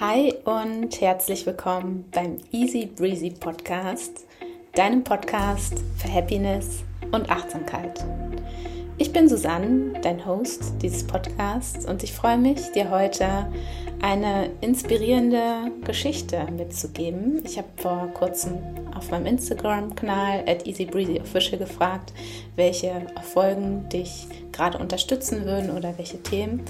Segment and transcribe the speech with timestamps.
[0.00, 4.26] Hi und herzlich willkommen beim Easy Breezy Podcast,
[4.76, 8.04] deinem Podcast für Happiness und Achtsamkeit.
[8.98, 13.48] Ich bin Susanne, dein Host dieses Podcasts und ich freue mich, dir heute
[14.00, 17.42] eine inspirierende Geschichte mitzugeben.
[17.44, 18.58] Ich habe vor kurzem
[18.96, 22.12] auf meinem Instagram-Kanal at EasyBreezyOfficial gefragt,
[22.54, 26.62] welche Folgen dich gerade unterstützen würden oder welche Themen.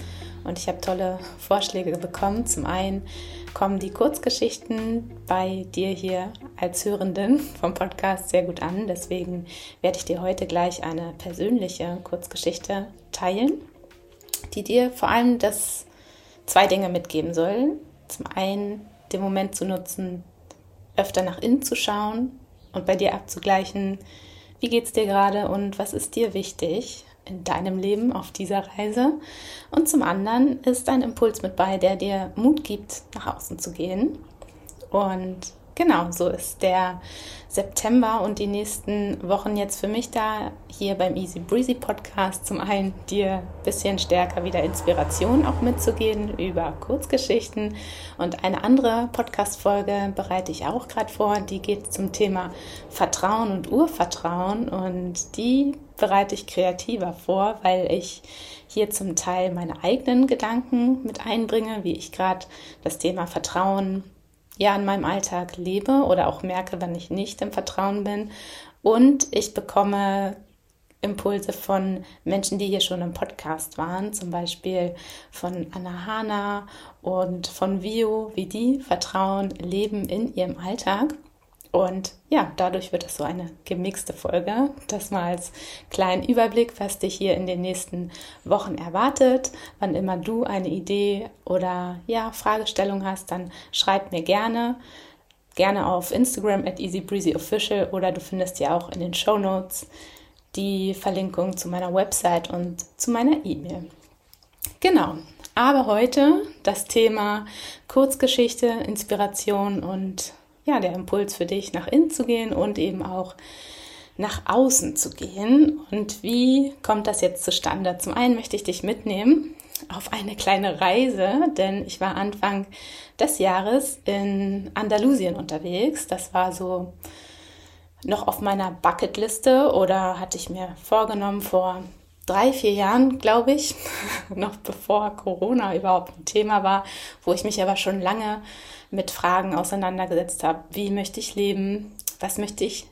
[0.48, 2.47] Und ich habe tolle Vorschläge bekommen.
[2.47, 3.07] Zum einen
[3.52, 8.87] kommen die Kurzgeschichten bei dir hier als Hörenden vom Podcast sehr gut an.
[8.87, 9.45] Deswegen
[9.83, 13.61] werde ich dir heute gleich eine persönliche Kurzgeschichte teilen,
[14.55, 15.84] die dir vor allem das
[16.47, 17.73] zwei Dinge mitgeben soll.
[18.09, 20.24] Zum einen den Moment zu nutzen,
[20.96, 22.41] öfter nach innen zu schauen
[22.73, 23.99] und bei dir abzugleichen,
[24.60, 28.64] wie geht es dir gerade und was ist dir wichtig in deinem Leben auf dieser
[28.77, 29.12] Reise.
[29.70, 33.73] Und zum anderen ist ein Impuls mit bei, der dir Mut gibt, nach außen zu
[33.73, 34.18] gehen.
[34.90, 37.01] Und Genau, so ist der
[37.46, 42.48] September und die nächsten Wochen jetzt für mich da hier beim Easy Breezy Podcast.
[42.48, 47.76] Zum einen dir ein bisschen stärker wieder Inspiration auch mitzugehen über Kurzgeschichten
[48.18, 51.38] und eine andere Podcast-Folge bereite ich auch gerade vor.
[51.43, 52.51] Die geht zum Thema
[52.90, 58.23] Vertrauen und Urvertrauen und die bereite ich kreativer vor, weil ich
[58.66, 62.46] hier zum Teil meine eigenen Gedanken mit einbringe, wie ich gerade
[62.82, 64.03] das Thema Vertrauen
[64.59, 68.31] ja in meinem Alltag lebe oder auch merke, wenn ich nicht im Vertrauen bin.
[68.82, 70.37] Und ich bekomme
[71.00, 74.94] Impulse von Menschen, die hier schon im Podcast waren, zum Beispiel
[75.31, 76.66] von Anna Hana
[77.03, 81.14] und von Vio, wie die Vertrauen leben in ihrem Alltag.
[81.71, 84.71] Und ja, dadurch wird es so eine gemixte Folge.
[84.87, 85.53] Das mal als
[85.91, 88.10] kleinen Überblick, was dich hier in den nächsten
[88.44, 89.53] Wochen erwartet.
[89.78, 94.77] Wann immer du eine Idee oder ja, Fragestellung hast, dann schreib mir gerne.
[95.56, 99.88] Gerne auf Instagram at easybreezyofficial oder du findest ja auch in den Show Notes
[100.56, 103.91] die Verlinkung zu meiner Website und zu meiner E-Mail.
[104.81, 105.16] Genau.
[105.54, 107.44] Aber heute das Thema
[107.88, 110.32] Kurzgeschichte, Inspiration und
[110.68, 113.34] ja, der Impuls für dich, nach innen zu gehen und eben auch
[114.16, 115.80] nach außen zu gehen.
[115.90, 117.98] Und wie kommt das jetzt zustande?
[117.98, 119.54] Zum einen möchte ich dich mitnehmen
[119.94, 122.66] auf eine kleine Reise, denn ich war Anfang
[123.18, 126.06] des Jahres in Andalusien unterwegs.
[126.06, 126.92] Das war so
[128.04, 131.82] noch auf meiner Bucketliste oder hatte ich mir vorgenommen vor
[132.26, 133.74] drei, vier Jahren, glaube ich,
[134.34, 136.84] noch bevor Corona überhaupt ein Thema war,
[137.24, 138.42] wo ich mich aber schon lange
[138.91, 140.65] mit Fragen auseinandergesetzt habe.
[140.71, 141.93] Wie möchte ich leben?
[142.21, 142.87] Was möchte ich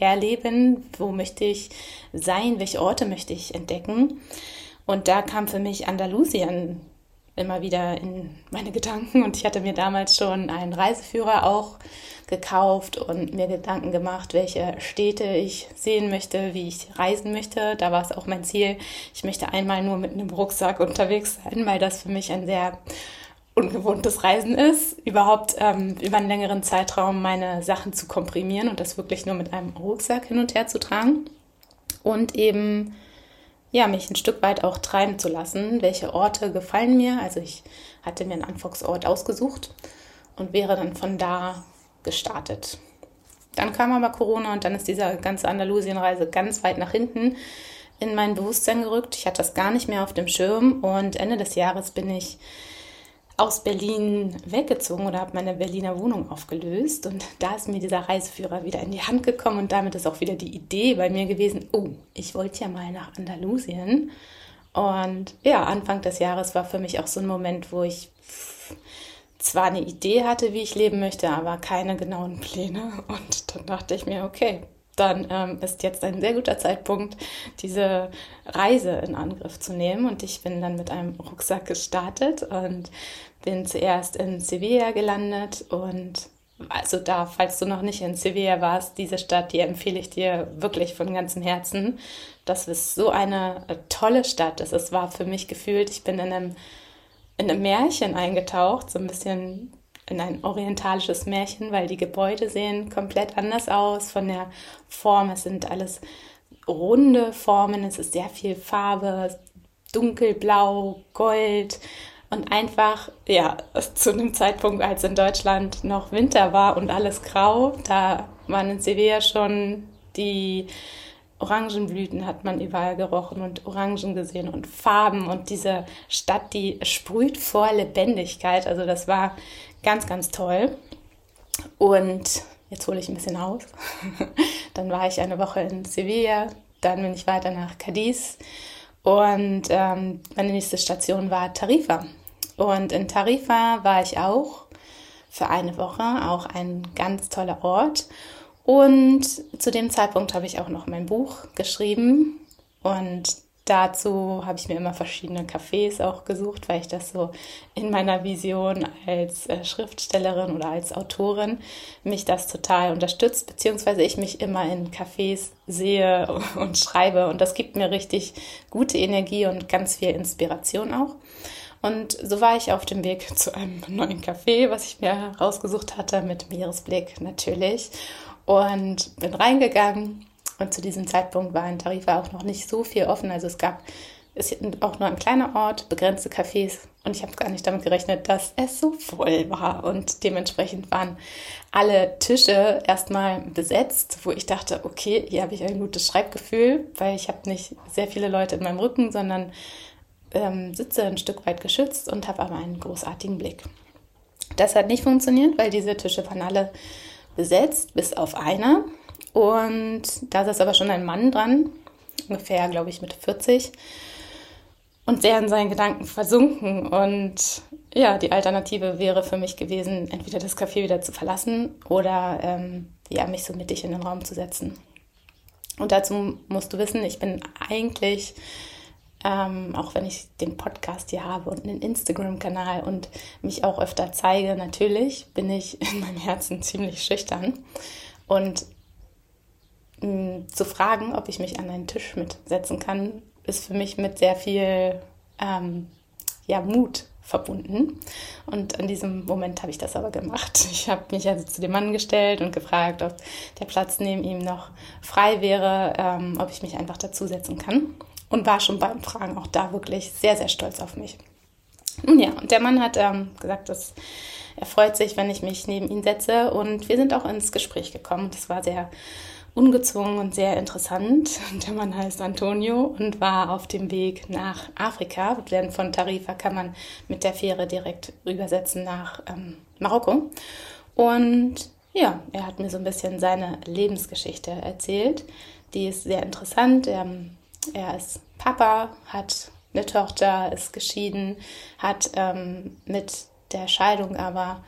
[0.00, 0.86] erleben?
[0.98, 1.70] Wo möchte ich
[2.12, 2.58] sein?
[2.58, 4.20] Welche Orte möchte ich entdecken?
[4.86, 6.80] Und da kam für mich Andalusien
[7.34, 11.76] immer wieder in meine Gedanken und ich hatte mir damals schon einen Reiseführer auch
[12.28, 17.76] gekauft und mir Gedanken gemacht, welche Städte ich sehen möchte, wie ich reisen möchte.
[17.76, 18.78] Da war es auch mein Ziel.
[19.14, 22.78] Ich möchte einmal nur mit einem Rucksack unterwegs sein, weil das für mich ein sehr
[23.56, 28.98] ungewohntes Reisen ist, überhaupt ähm, über einen längeren Zeitraum meine Sachen zu komprimieren und das
[28.98, 31.24] wirklich nur mit einem Rucksack hin und her zu tragen
[32.02, 32.94] und eben
[33.72, 37.18] ja mich ein Stück weit auch treiben zu lassen, welche Orte gefallen mir.
[37.22, 37.62] Also ich
[38.02, 39.74] hatte mir einen Anfangsort ausgesucht
[40.36, 41.64] und wäre dann von da
[42.02, 42.78] gestartet.
[43.54, 47.36] Dann kam aber Corona und dann ist diese ganze Andalusienreise ganz weit nach hinten
[48.00, 49.16] in mein Bewusstsein gerückt.
[49.16, 52.36] Ich hatte das gar nicht mehr auf dem Schirm und Ende des Jahres bin ich
[53.36, 57.06] aus Berlin weggezogen oder habe meine Berliner Wohnung aufgelöst.
[57.06, 60.20] Und da ist mir dieser Reiseführer wieder in die Hand gekommen und damit ist auch
[60.20, 64.10] wieder die Idee bei mir gewesen, oh, ich wollte ja mal nach Andalusien.
[64.72, 68.10] Und ja, Anfang des Jahres war für mich auch so ein Moment, wo ich
[69.38, 73.04] zwar eine Idee hatte, wie ich leben möchte, aber keine genauen Pläne.
[73.08, 74.62] Und dann dachte ich mir, okay,
[74.96, 77.16] dann ähm, ist jetzt ein sehr guter Zeitpunkt,
[77.60, 78.10] diese
[78.46, 80.08] Reise in Angriff zu nehmen.
[80.08, 82.90] Und ich bin dann mit einem Rucksack gestartet und
[83.44, 85.66] bin zuerst in Sevilla gelandet.
[85.68, 86.28] Und
[86.70, 90.48] also da, falls du noch nicht in Sevilla warst, diese Stadt, die empfehle ich dir
[90.56, 91.98] wirklich von ganzem Herzen.
[92.46, 94.60] Das ist so eine äh, tolle Stadt.
[94.60, 96.56] Es war für mich gefühlt, ich bin in einem,
[97.36, 99.74] in einem Märchen eingetaucht, so ein bisschen
[100.08, 104.50] in ein orientalisches Märchen, weil die Gebäude sehen komplett anders aus von der
[104.88, 105.30] Form.
[105.30, 106.00] Es sind alles
[106.68, 109.36] runde Formen, es ist sehr viel Farbe,
[109.92, 111.80] dunkelblau, Gold
[112.30, 113.56] und einfach, ja,
[113.94, 118.80] zu einem Zeitpunkt, als in Deutschland noch Winter war und alles grau, da waren in
[118.80, 120.66] Sevilla schon die
[121.38, 127.36] Orangenblüten hat man überall gerochen und Orangen gesehen und Farben und diese Stadt, die sprüht
[127.36, 128.66] vor Lebendigkeit.
[128.66, 129.36] Also das war
[129.86, 130.76] ganz, ganz toll.
[131.78, 133.62] Und jetzt hole ich ein bisschen aus.
[134.74, 136.48] dann war ich eine Woche in Sevilla,
[136.80, 138.36] dann bin ich weiter nach Cadiz
[139.04, 142.04] und ähm, meine nächste Station war Tarifa.
[142.56, 144.64] Und in Tarifa war ich auch
[145.30, 148.08] für eine Woche, auch ein ganz toller Ort.
[148.64, 149.24] Und
[149.60, 152.40] zu dem Zeitpunkt habe ich auch noch mein Buch geschrieben
[152.82, 153.36] und
[153.66, 157.30] dazu habe ich mir immer verschiedene Cafés auch gesucht, weil ich das so
[157.74, 161.58] in meiner Vision als äh, Schriftstellerin oder als Autorin
[162.04, 167.54] mich das total unterstützt, beziehungsweise ich mich immer in Cafés sehe und schreibe und das
[167.54, 168.34] gibt mir richtig
[168.70, 171.16] gute Energie und ganz viel Inspiration auch.
[171.82, 175.96] Und so war ich auf dem Weg zu einem neuen Café, was ich mir rausgesucht
[175.96, 177.90] hatte, mit Meeresblick natürlich
[178.44, 180.26] und bin reingegangen.
[180.58, 183.30] Und zu diesem Zeitpunkt war in Tarifa auch noch nicht so viel offen.
[183.30, 183.82] Also es gab
[184.36, 186.80] ist auch nur ein kleiner Ort, begrenzte Cafés.
[187.04, 189.82] Und ich habe gar nicht damit gerechnet, dass es so voll war.
[189.84, 191.16] Und dementsprechend waren
[191.72, 197.16] alle Tische erstmal besetzt, wo ich dachte, okay, hier habe ich ein gutes Schreibgefühl, weil
[197.16, 199.52] ich habe nicht sehr viele Leute in meinem Rücken, sondern
[200.32, 203.62] ähm, sitze ein Stück weit geschützt und habe aber einen großartigen Blick.
[204.56, 206.72] Das hat nicht funktioniert, weil diese Tische waren alle
[207.36, 208.84] besetzt, bis auf einer.
[209.36, 211.68] Und da saß aber schon ein Mann dran,
[212.26, 213.70] ungefähr, glaube ich, mit 40
[215.04, 216.86] und sehr in seinen Gedanken versunken.
[216.86, 217.60] Und
[217.94, 222.88] ja, die Alternative wäre für mich gewesen, entweder das Café wieder zu verlassen oder ähm,
[223.10, 224.78] ja, mich so mittig in den Raum zu setzen.
[225.78, 228.36] Und dazu musst du wissen, ich bin eigentlich,
[229.22, 233.10] ähm, auch wenn ich den Podcast hier habe und einen Instagram-Kanal und
[233.42, 237.52] mich auch öfter zeige, natürlich bin ich in meinem Herzen ziemlich schüchtern.
[238.28, 238.64] Und
[240.00, 244.36] zu fragen, ob ich mich an einen Tisch mitsetzen kann, ist für mich mit sehr
[244.36, 245.00] viel
[245.40, 245.86] ähm,
[246.46, 247.98] ja, Mut verbunden.
[248.46, 250.66] Und in diesem Moment habe ich das aber gemacht.
[250.70, 253.16] Ich habe mich also zu dem Mann gestellt und gefragt, ob
[253.58, 254.70] der Platz neben ihm noch
[255.00, 257.94] frei wäre, ähm, ob ich mich einfach dazusetzen kann.
[258.28, 261.16] Und war schon beim Fragen auch da wirklich sehr, sehr stolz auf mich.
[262.04, 263.94] Nun ja, und der Mann hat ähm, gesagt, dass
[264.56, 266.50] er freut sich, wenn ich mich neben ihn setze.
[266.50, 268.30] Und wir sind auch ins Gespräch gekommen.
[268.30, 268.90] Das war sehr
[269.56, 271.40] ungezwungen und sehr interessant.
[271.66, 276.54] Der Mann heißt Antonio und war auf dem Weg nach Afrika, denn von Tarifa kann
[276.54, 276.76] man
[277.08, 280.30] mit der Fähre direkt übersetzen nach ähm, Marokko.
[280.94, 285.24] Und ja, er hat mir so ein bisschen seine Lebensgeschichte erzählt.
[285.72, 286.86] Die ist sehr interessant.
[286.86, 287.06] Er,
[287.72, 291.36] er ist Papa, hat eine Tochter, ist geschieden,
[291.78, 294.62] hat ähm, mit der Scheidung aber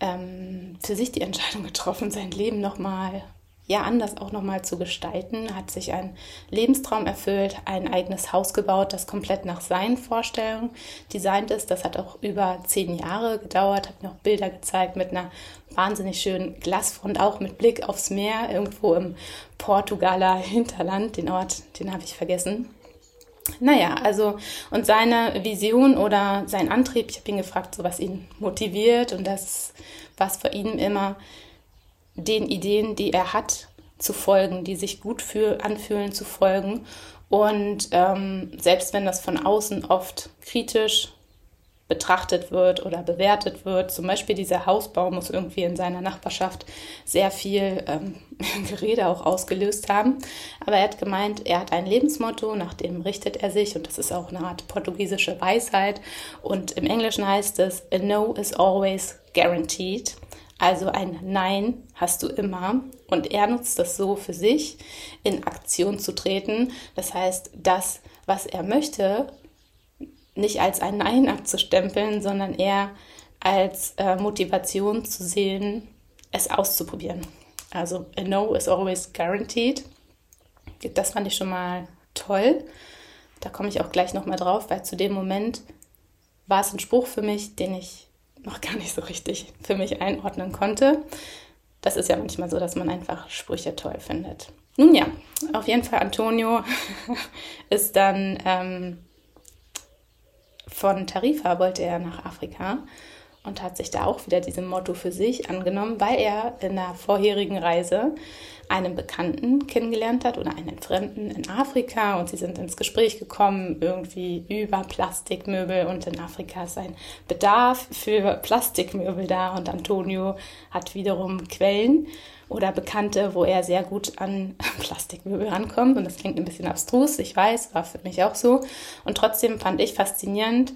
[0.00, 3.22] ähm, für sich die Entscheidung getroffen, sein Leben nochmal
[3.70, 6.16] ja anders auch nochmal zu gestalten, hat sich ein
[6.50, 10.70] Lebenstraum erfüllt, ein eigenes Haus gebaut, das komplett nach seinen Vorstellungen
[11.14, 11.70] designt ist.
[11.70, 15.30] Das hat auch über zehn Jahre gedauert, hat mir auch Bilder gezeigt mit einer
[15.70, 19.14] wahnsinnig schönen Glasfront, auch mit Blick aufs Meer, irgendwo im
[19.56, 21.16] Portugaler Hinterland.
[21.16, 22.68] Den Ort, den habe ich vergessen.
[23.60, 24.36] Naja, also
[24.72, 29.24] und seine Vision oder sein Antrieb, ich habe ihn gefragt, so was ihn motiviert und
[29.24, 29.74] das,
[30.16, 31.16] was für ihn immer
[32.24, 33.68] den Ideen, die er hat,
[33.98, 36.86] zu folgen, die sich gut für, anfühlen, zu folgen.
[37.28, 41.12] Und ähm, selbst wenn das von außen oft kritisch
[41.90, 46.64] betrachtet wird oder bewertet wird, zum Beispiel dieser Hausbau muss irgendwie in seiner Nachbarschaft
[47.04, 48.14] sehr viel ähm,
[48.70, 50.18] Gerede auch ausgelöst haben.
[50.64, 53.98] Aber er hat gemeint, er hat ein Lebensmotto, nach dem richtet er sich und das
[53.98, 56.00] ist auch eine Art portugiesische Weisheit.
[56.42, 60.14] Und im Englischen heißt es, a no is always guaranteed.
[60.60, 62.84] Also ein Nein hast du immer.
[63.08, 64.76] Und er nutzt das so für sich,
[65.24, 66.72] in Aktion zu treten.
[66.94, 69.32] Das heißt, das, was er möchte,
[70.34, 72.90] nicht als ein Nein abzustempeln, sondern eher
[73.40, 75.88] als äh, Motivation zu sehen,
[76.30, 77.26] es auszuprobieren.
[77.70, 79.82] Also a no is always guaranteed.
[80.94, 82.64] Das fand ich schon mal toll.
[83.40, 85.62] Da komme ich auch gleich nochmal drauf, weil zu dem Moment
[86.46, 88.09] war es ein Spruch für mich, den ich
[88.44, 91.02] noch gar nicht so richtig für mich einordnen konnte.
[91.80, 94.52] Das ist ja manchmal so, dass man einfach Sprüche toll findet.
[94.76, 95.06] Nun ja,
[95.52, 96.62] auf jeden Fall Antonio
[97.70, 98.98] ist dann ähm,
[100.68, 102.78] von Tarifa wollte er nach Afrika
[103.42, 106.94] und hat sich da auch wieder diesem Motto für sich angenommen, weil er in der
[106.94, 108.14] vorherigen Reise
[108.68, 113.78] einen Bekannten kennengelernt hat oder einen Fremden in Afrika und sie sind ins Gespräch gekommen,
[113.80, 116.94] irgendwie über Plastikmöbel und in Afrika ist ein
[117.26, 120.36] Bedarf für Plastikmöbel da und Antonio
[120.70, 122.06] hat wiederum Quellen
[122.48, 127.18] oder Bekannte, wo er sehr gut an Plastikmöbel rankommt und das klingt ein bisschen abstrus,
[127.18, 128.60] ich weiß, war für mich auch so.
[129.04, 130.74] Und trotzdem fand ich faszinierend,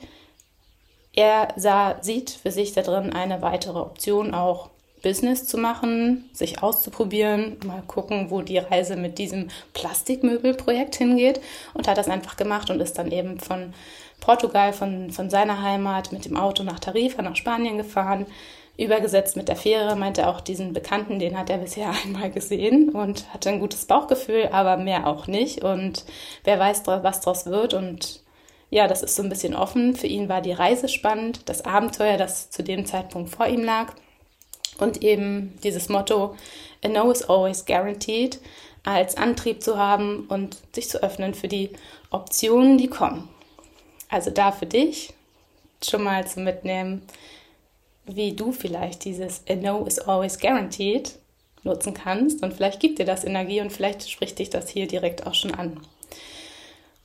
[1.17, 4.71] er sah, sieht für sich da drin eine weitere Option auch
[5.03, 11.41] Business zu machen, sich auszuprobieren, mal gucken, wo die Reise mit diesem Plastikmöbelprojekt hingeht
[11.75, 13.75] und hat das einfach gemacht und ist dann eben von
[14.21, 18.25] Portugal, von, von seiner Heimat mit dem Auto nach Tarifa, nach Spanien gefahren,
[18.79, 23.33] übergesetzt mit der Fähre, meinte auch diesen Bekannten, den hat er bisher einmal gesehen und
[23.33, 25.63] hatte ein gutes Bauchgefühl, aber mehr auch nicht.
[25.63, 26.07] Und
[26.45, 28.24] wer weiß, was daraus wird und
[28.75, 29.95] ja, das ist so ein bisschen offen.
[29.95, 33.95] Für ihn war die Reise spannend, das Abenteuer, das zu dem Zeitpunkt vor ihm lag
[34.79, 36.35] und eben dieses Motto,
[36.85, 38.41] a no is always guaranteed,
[38.83, 41.71] als Antrieb zu haben und sich zu öffnen für die
[42.11, 43.29] Optionen, die kommen.
[44.09, 45.15] Also da für dich
[45.81, 47.03] schon mal zu mitnehmen,
[48.07, 51.13] wie du vielleicht dieses a no is always guaranteed
[51.63, 55.29] nutzen kannst und vielleicht gibt dir das Energie und vielleicht spricht dich das hier direkt
[55.29, 55.81] auch schon an.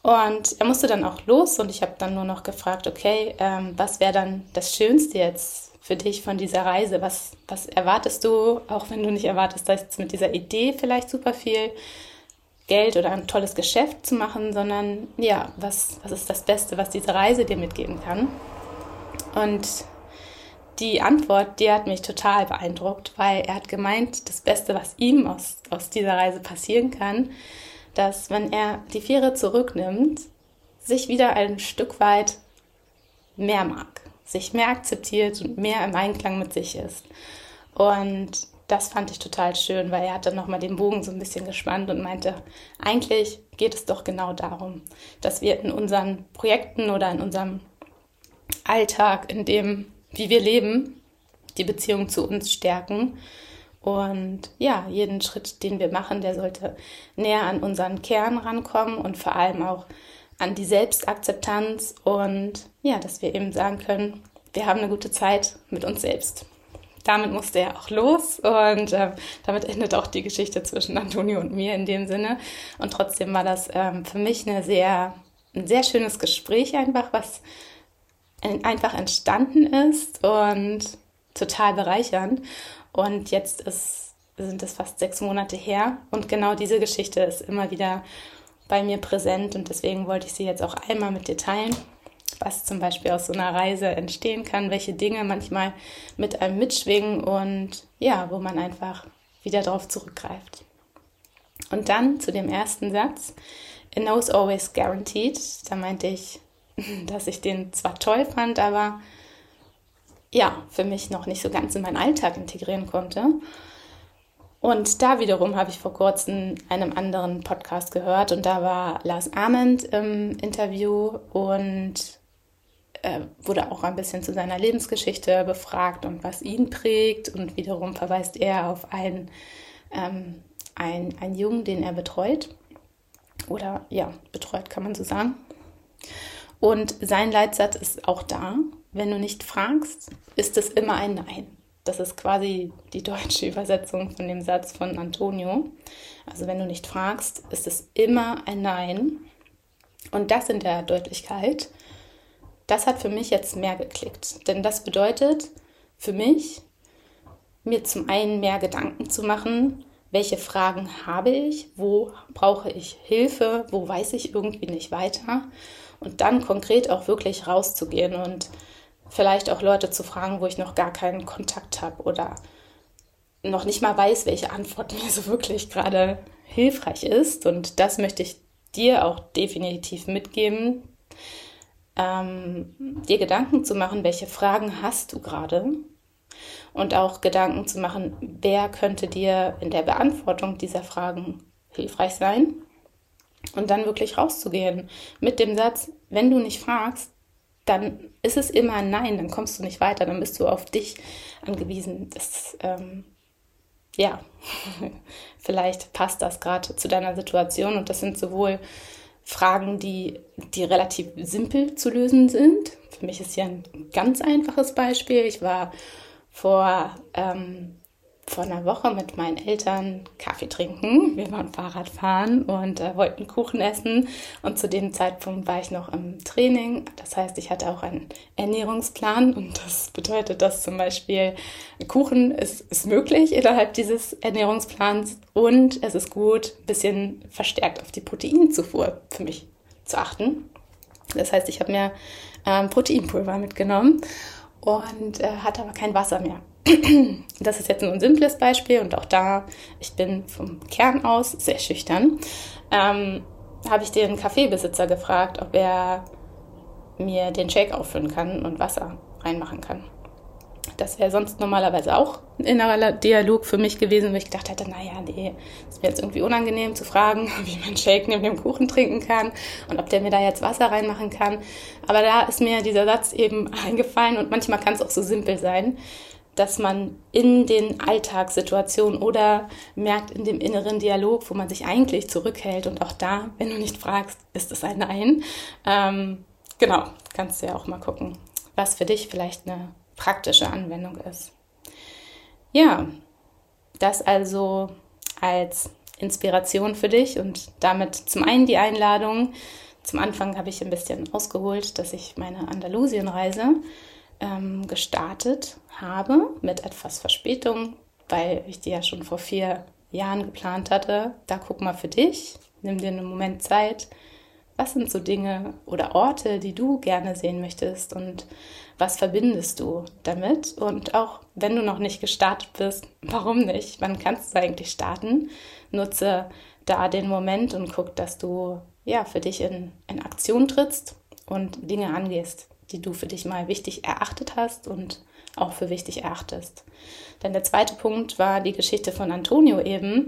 [0.01, 3.73] Und er musste dann auch los und ich habe dann nur noch gefragt, okay, ähm,
[3.75, 7.01] was wäre dann das Schönste jetzt für dich von dieser Reise?
[7.01, 11.09] Was, was erwartest du, auch wenn du nicht erwartest, dass jetzt mit dieser Idee vielleicht
[11.09, 11.71] super viel
[12.67, 16.91] Geld oder ein tolles Geschäft zu machen, sondern ja, was, was ist das Beste, was
[16.91, 18.29] diese Reise dir mitgeben kann?
[19.35, 19.67] Und
[20.79, 25.27] die Antwort, die hat mich total beeindruckt, weil er hat gemeint, das Beste, was ihm
[25.27, 27.31] aus, aus dieser Reise passieren kann,
[27.93, 30.21] dass wenn er die Fähre zurücknimmt,
[30.79, 32.37] sich wieder ein Stück weit
[33.35, 37.05] mehr mag sich mehr akzeptiert und mehr im Einklang mit sich ist.
[37.73, 41.17] Und das fand ich total schön, weil er hat dann nochmal den Bogen so ein
[41.17, 42.35] bisschen gespannt und meinte,
[42.77, 44.83] eigentlich geht es doch genau darum,
[45.21, 47.61] dass wir in unseren Projekten oder in unserem
[48.63, 51.01] Alltag, in dem, wie wir leben,
[51.57, 53.17] die Beziehung zu uns stärken.
[53.81, 56.75] Und ja, jeden Schritt, den wir machen, der sollte
[57.15, 59.85] näher an unseren Kern rankommen und vor allem auch
[60.37, 64.21] an die Selbstakzeptanz und ja, dass wir eben sagen können,
[64.53, 66.45] wir haben eine gute Zeit mit uns selbst.
[67.03, 69.11] Damit musste er auch los und äh,
[69.45, 72.37] damit endet auch die Geschichte zwischen Antonio und mir in dem Sinne.
[72.77, 75.13] Und trotzdem war das ähm, für mich eine sehr,
[75.55, 77.41] ein sehr schönes Gespräch einfach, was
[78.63, 80.97] einfach entstanden ist und
[81.33, 82.41] total bereichernd.
[82.99, 87.71] Und jetzt ist, sind es fast sechs Monate her und genau diese Geschichte ist immer
[87.71, 88.03] wieder
[88.67, 91.73] bei mir präsent und deswegen wollte ich sie jetzt auch einmal mit dir teilen,
[92.39, 95.73] was zum Beispiel aus so einer Reise entstehen kann, welche Dinge manchmal
[96.17, 99.05] mit einem mitschwingen und ja, wo man einfach
[99.43, 100.65] wieder darauf zurückgreift.
[101.71, 103.33] Und dann zu dem ersten Satz,
[103.95, 105.39] a no is always guaranteed.
[105.69, 106.41] Da meinte ich,
[107.05, 108.99] dass ich den zwar toll fand, aber
[110.31, 113.25] ja, für mich noch nicht so ganz in meinen Alltag integrieren konnte.
[114.61, 119.31] Und da wiederum habe ich vor kurzem einem anderen Podcast gehört und da war Lars
[119.33, 122.19] Ament im Interview und
[123.01, 127.29] äh, wurde auch ein bisschen zu seiner Lebensgeschichte befragt und was ihn prägt.
[127.29, 129.31] Und wiederum verweist er auf einen,
[129.91, 130.43] ähm,
[130.75, 132.49] einen, einen Jungen, den er betreut.
[133.47, 135.35] Oder ja, betreut kann man so sagen.
[136.59, 138.55] Und sein Leitsatz ist auch da.
[138.91, 141.47] Wenn du nicht fragst, ist es immer ein Nein.
[141.83, 145.69] Das ist quasi die deutsche Übersetzung von dem Satz von Antonio.
[146.25, 149.17] Also wenn du nicht fragst, ist es immer ein Nein.
[150.11, 151.69] Und das in der Deutlichkeit,
[152.67, 154.47] das hat für mich jetzt mehr geklickt.
[154.47, 155.49] Denn das bedeutet
[155.97, 156.61] für mich,
[157.63, 163.67] mir zum einen mehr Gedanken zu machen, welche Fragen habe ich, wo brauche ich Hilfe,
[163.69, 165.43] wo weiß ich irgendwie nicht weiter
[165.99, 168.49] und dann konkret auch wirklich rauszugehen und
[169.09, 172.35] vielleicht auch Leute zu fragen, wo ich noch gar keinen Kontakt habe oder
[173.43, 177.45] noch nicht mal weiß, welche Antwort mir so wirklich gerade hilfreich ist.
[177.45, 178.41] Und das möchte ich
[178.75, 180.83] dir auch definitiv mitgeben,
[181.95, 182.75] ähm,
[183.07, 185.65] dir Gedanken zu machen, welche Fragen hast du gerade?
[186.71, 192.53] Und auch Gedanken zu machen, wer könnte dir in der Beantwortung dieser Fragen hilfreich sein?
[193.55, 194.89] Und dann wirklich rauszugehen
[195.19, 197.11] mit dem Satz, wenn du nicht fragst,
[197.69, 200.65] dann ist es immer ein Nein, dann kommst du nicht weiter, dann bist du auf
[200.65, 200.95] dich
[201.45, 202.09] angewiesen.
[202.09, 203.05] Das, ähm,
[203.95, 204.21] ja,
[205.37, 208.59] vielleicht passt das gerade zu deiner Situation und das sind sowohl
[209.23, 210.19] Fragen, die,
[210.55, 212.71] die relativ simpel zu lösen sind.
[212.97, 215.25] Für mich ist hier ein ganz einfaches Beispiel.
[215.25, 215.71] Ich war
[216.31, 217.78] vor ähm,
[218.29, 221.17] vor einer Woche mit meinen Eltern Kaffee trinken.
[221.17, 224.07] Wir waren Fahrrad fahren und äh, wollten Kuchen essen.
[224.43, 226.85] Und zu dem Zeitpunkt war ich noch im Training.
[226.95, 229.33] Das heißt, ich hatte auch einen Ernährungsplan.
[229.33, 231.33] Und das bedeutet, dass zum Beispiel
[231.87, 235.17] Kuchen ist, ist möglich innerhalb dieses Ernährungsplans.
[235.33, 239.47] Und es ist gut, ein bisschen verstärkt auf die Proteinzufuhr für mich
[239.85, 240.49] zu achten.
[241.15, 241.91] Das heißt, ich habe mir
[242.45, 244.01] ähm, Proteinpulver mitgenommen
[244.61, 246.41] und äh, hatte aber kein Wasser mehr.
[247.41, 249.45] Das ist jetzt nur ein simples Beispiel und auch da,
[249.79, 252.19] ich bin vom Kern aus sehr schüchtern,
[252.69, 253.23] ähm,
[253.69, 256.03] habe ich den Kaffeebesitzer gefragt, ob er
[256.97, 259.85] mir den Shake auffüllen kann und Wasser reinmachen kann.
[260.77, 264.69] Das wäre sonst normalerweise auch ein innerer Dialog für mich gewesen, wo ich gedacht hätte,
[264.69, 265.33] naja, nee,
[265.69, 269.31] ist mir jetzt irgendwie unangenehm zu fragen, wie man Shake neben dem Kuchen trinken kann
[269.69, 271.39] und ob der mir da jetzt Wasser reinmachen kann.
[271.87, 275.37] Aber da ist mir dieser Satz eben eingefallen und manchmal kann es auch so simpel
[275.37, 275.77] sein,
[276.39, 282.09] dass man in den Alltagssituationen oder merkt in dem inneren Dialog, wo man sich eigentlich
[282.09, 285.23] zurückhält und auch da, wenn du nicht fragst, ist es ein Nein.
[285.65, 286.23] Ähm,
[286.57, 288.17] genau, kannst du ja auch mal gucken,
[288.55, 291.33] was für dich vielleicht eine praktische Anwendung ist.
[292.53, 292.87] Ja,
[293.79, 294.69] das also
[295.19, 299.33] als Inspiration für dich und damit zum einen die Einladung.
[299.83, 303.55] Zum Anfang habe ich ein bisschen ausgeholt, dass ich meine Andalusienreise
[304.19, 307.75] ähm, gestartet habe mit etwas Verspätung,
[308.09, 311.13] weil ich die ja schon vor vier Jahren geplant hatte.
[311.27, 313.87] Da guck mal für dich, nimm dir einen Moment Zeit.
[314.57, 318.25] Was sind so Dinge oder Orte, die du gerne sehen möchtest und
[318.77, 320.57] was verbindest du damit?
[320.57, 323.79] Und auch wenn du noch nicht gestartet bist, warum nicht?
[323.79, 325.29] Wann kannst du eigentlich starten?
[325.71, 326.29] Nutze
[326.65, 330.95] da den Moment und guck, dass du ja für dich in, in Aktion trittst
[331.25, 335.01] und Dinge angehst, die du für dich mal wichtig erachtet hast und
[335.35, 336.63] auch für wichtig erachtest.
[337.23, 340.07] Denn der zweite Punkt war die Geschichte von Antonio eben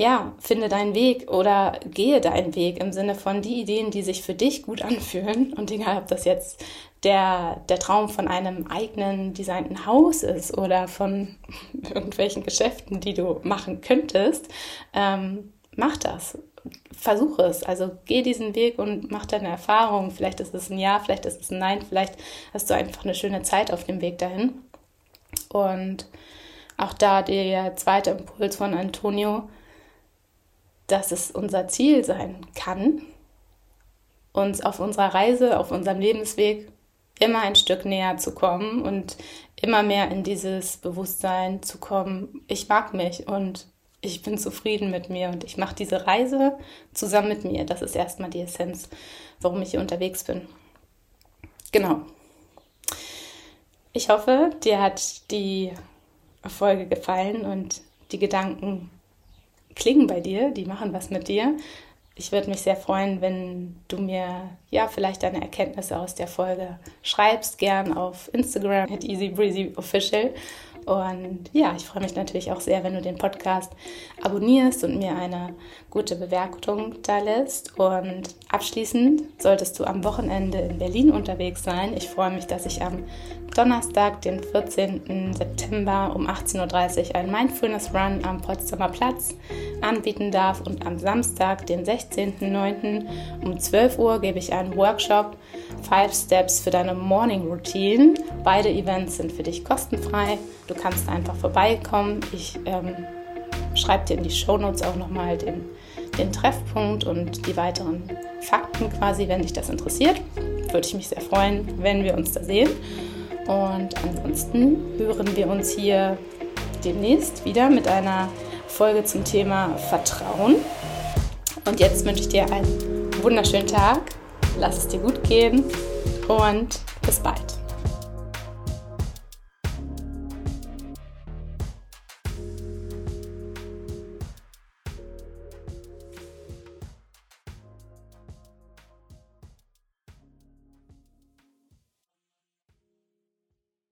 [0.00, 4.22] ja, finde deinen Weg oder gehe deinen Weg im Sinne von die Ideen, die sich
[4.22, 5.52] für dich gut anfühlen.
[5.52, 6.64] Und egal, ob das jetzt
[7.02, 11.36] der, der Traum von einem eigenen designten Haus ist oder von
[11.94, 14.48] irgendwelchen Geschäften, die du machen könntest,
[14.94, 16.38] ähm, mach das.
[16.92, 17.62] Versuche es.
[17.62, 20.10] Also geh diesen Weg und mach deine Erfahrung.
[20.10, 22.14] Vielleicht ist es ein Ja, vielleicht ist es ein Nein, vielleicht
[22.52, 24.52] hast du einfach eine schöne Zeit auf dem Weg dahin.
[25.48, 26.06] Und
[26.76, 29.48] auch da der zweite Impuls von Antonio,
[30.86, 33.02] dass es unser Ziel sein kann,
[34.32, 36.70] uns auf unserer Reise, auf unserem Lebensweg
[37.18, 39.16] immer ein Stück näher zu kommen und
[39.56, 43.66] immer mehr in dieses Bewusstsein zu kommen, ich mag mich und
[44.02, 46.58] ich bin zufrieden mit mir und ich mache diese Reise
[46.94, 47.64] zusammen mit mir.
[47.64, 48.88] Das ist erstmal die Essenz,
[49.40, 50.48] warum ich hier unterwegs bin.
[51.72, 52.00] Genau.
[53.92, 55.72] Ich hoffe, dir hat die
[56.46, 57.82] Folge gefallen und
[58.12, 58.90] die Gedanken
[59.74, 61.56] klingen bei dir, die machen was mit dir.
[62.14, 66.78] Ich würde mich sehr freuen, wenn du mir ja vielleicht deine Erkenntnisse aus der Folge
[67.02, 70.34] schreibst, gern auf Instagram at easybreezyofficial
[70.86, 73.72] und ja, ich freue mich natürlich auch sehr, wenn du den Podcast
[74.22, 75.54] abonnierst und mir eine
[75.90, 77.78] gute Bewertung da lässt.
[77.78, 81.94] Und abschließend solltest du am Wochenende in Berlin unterwegs sein.
[81.96, 83.04] Ich freue mich, dass ich am
[83.54, 85.34] Donnerstag, den 14.
[85.34, 89.34] September um 18.30 Uhr einen Mindfulness Run am Potsdamer Platz
[89.80, 90.60] anbieten darf.
[90.60, 93.06] Und am Samstag, den 16.09.
[93.44, 95.36] um 12 Uhr gebe ich einen Workshop
[95.88, 98.14] Five Steps für deine Morning Routine.
[98.44, 100.38] Beide Events sind für dich kostenfrei.
[100.66, 102.20] Du kannst einfach vorbeikommen.
[102.32, 102.94] Ich ähm,
[103.74, 105.64] schreibe dir in die Show Notes auch nochmal den,
[106.18, 108.02] den Treffpunkt und die weiteren
[108.40, 110.20] Fakten quasi, wenn dich das interessiert.
[110.70, 112.70] Würde ich mich sehr freuen, wenn wir uns da sehen.
[113.46, 116.16] Und ansonsten hören wir uns hier
[116.84, 118.28] demnächst wieder mit einer
[118.68, 120.56] Folge zum Thema Vertrauen.
[121.64, 124.00] Und jetzt wünsche ich dir einen wunderschönen Tag
[124.60, 125.64] lass es dir gut gehen
[126.28, 127.59] und bis bald.